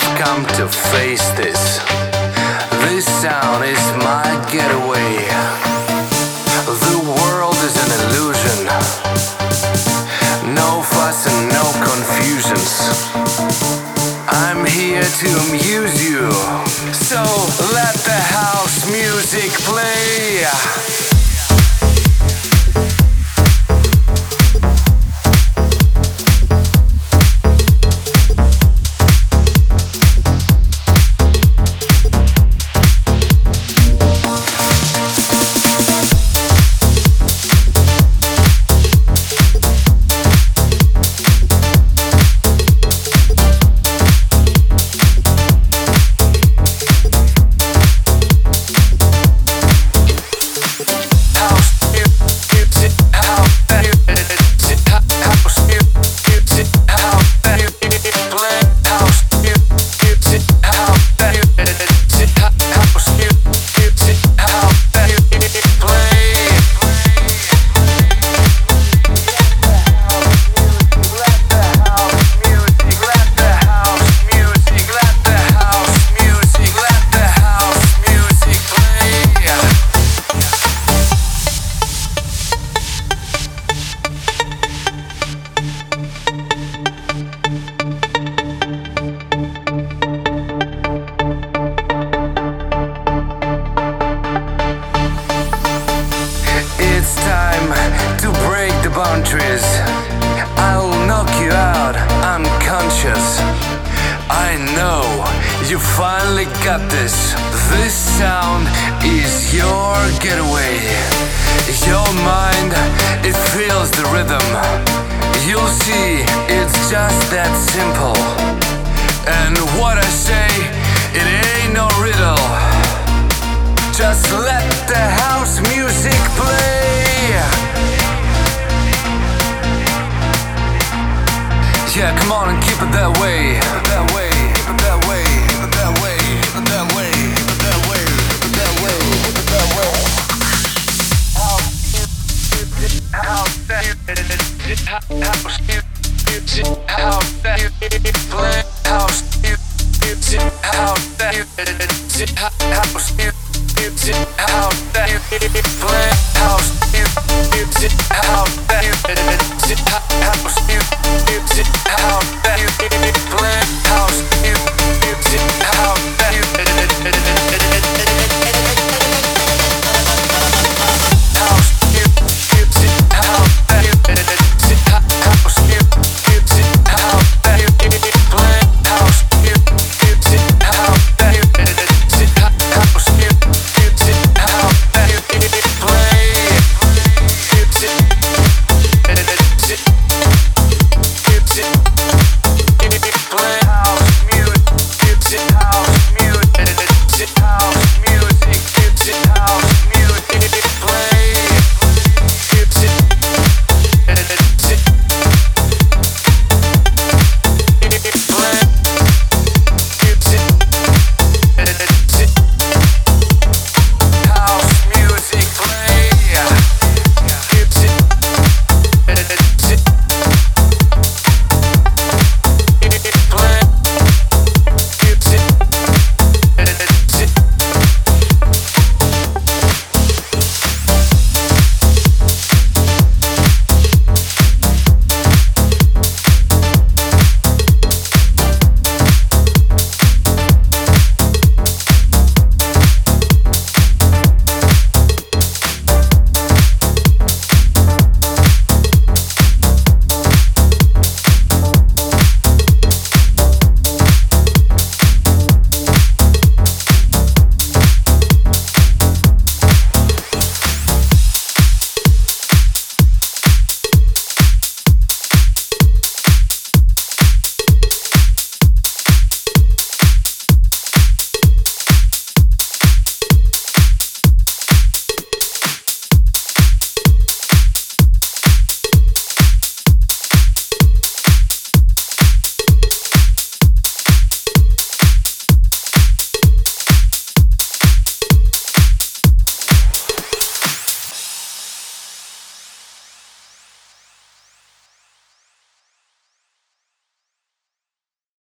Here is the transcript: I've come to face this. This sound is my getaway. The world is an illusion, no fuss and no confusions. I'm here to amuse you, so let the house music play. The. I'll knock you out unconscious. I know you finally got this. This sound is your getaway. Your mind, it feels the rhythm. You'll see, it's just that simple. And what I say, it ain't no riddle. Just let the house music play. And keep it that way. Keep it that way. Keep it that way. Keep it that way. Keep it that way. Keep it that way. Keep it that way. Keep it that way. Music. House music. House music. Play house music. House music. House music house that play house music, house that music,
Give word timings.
I've 0.00 0.18
come 0.18 0.46
to 0.58 0.68
face 0.68 1.28
this. 1.30 1.78
This 2.82 3.04
sound 3.04 3.64
is 3.64 3.82
my 3.98 4.26
getaway. 4.50 5.26
The 6.86 6.98
world 7.18 7.56
is 7.66 7.74
an 7.84 7.90
illusion, 7.98 8.58
no 10.54 10.82
fuss 10.82 11.26
and 11.26 11.48
no 11.50 11.64
confusions. 11.82 13.02
I'm 14.28 14.64
here 14.66 15.02
to 15.02 15.28
amuse 15.48 16.08
you, 16.08 16.30
so 16.92 17.22
let 17.74 17.94
the 18.06 18.20
house 18.30 18.86
music 18.90 19.50
play. 19.66 20.97
The. 99.28 99.64
I'll 100.56 100.88
knock 101.06 101.28
you 101.36 101.52
out 101.52 101.96
unconscious. 102.34 103.40
I 104.32 104.56
know 104.72 105.04
you 105.68 105.78
finally 105.78 106.46
got 106.64 106.80
this. 106.88 107.36
This 107.68 107.92
sound 107.92 108.64
is 109.04 109.52
your 109.52 109.92
getaway. 110.24 110.80
Your 111.84 112.08
mind, 112.24 112.72
it 113.20 113.36
feels 113.52 113.90
the 113.92 114.08
rhythm. 114.16 114.48
You'll 115.44 115.74
see, 115.84 116.24
it's 116.48 116.78
just 116.88 117.20
that 117.28 117.52
simple. 117.52 118.16
And 119.28 119.58
what 119.76 119.98
I 119.98 120.08
say, 120.08 120.48
it 121.12 121.26
ain't 121.44 121.74
no 121.76 121.88
riddle. 122.00 122.44
Just 123.92 124.24
let 124.32 124.64
the 124.88 125.04
house 125.20 125.60
music 125.68 126.16
play. 126.40 126.77
And 132.48 132.62
keep 132.62 132.80
it 132.80 132.90
that 132.92 133.12
way. 133.20 133.60
Keep 133.60 133.76
it 133.76 133.84
that 133.92 134.04
way. 134.14 134.30
Keep 134.56 134.68
it 134.68 134.78
that 134.80 134.98
way. 135.08 135.22
Keep 135.48 135.64
it 135.64 135.72
that 135.76 135.92
way. 136.00 136.16
Keep 136.44 136.56
it 136.56 136.68
that 136.68 136.88
way. 136.96 137.10
Keep 137.28 137.48
it 137.48 137.60
that 137.64 137.80
way. 137.88 138.04
Keep 138.40 138.48
it 138.48 138.56
that 138.56 138.72
way. 138.80 138.96
Keep 139.22 139.36
it 139.36 139.46
that 139.48 139.68
way. 139.68 139.92
Music. 142.78 143.04
House 144.82 145.58
music. 145.68 146.64
House 146.88 147.28
music. 147.44 148.04
Play 148.30 148.62
house 148.84 149.20
music. 149.42 150.40
House 150.62 151.04
music. 151.18 152.30
House 152.38 153.12
music 153.16 153.48
house 154.38 154.80
that 154.92 155.08
play 155.78 156.10
house 156.34 156.68
music, 157.52 157.92
house 158.10 158.56
that 158.66 158.82
music, 158.82 160.07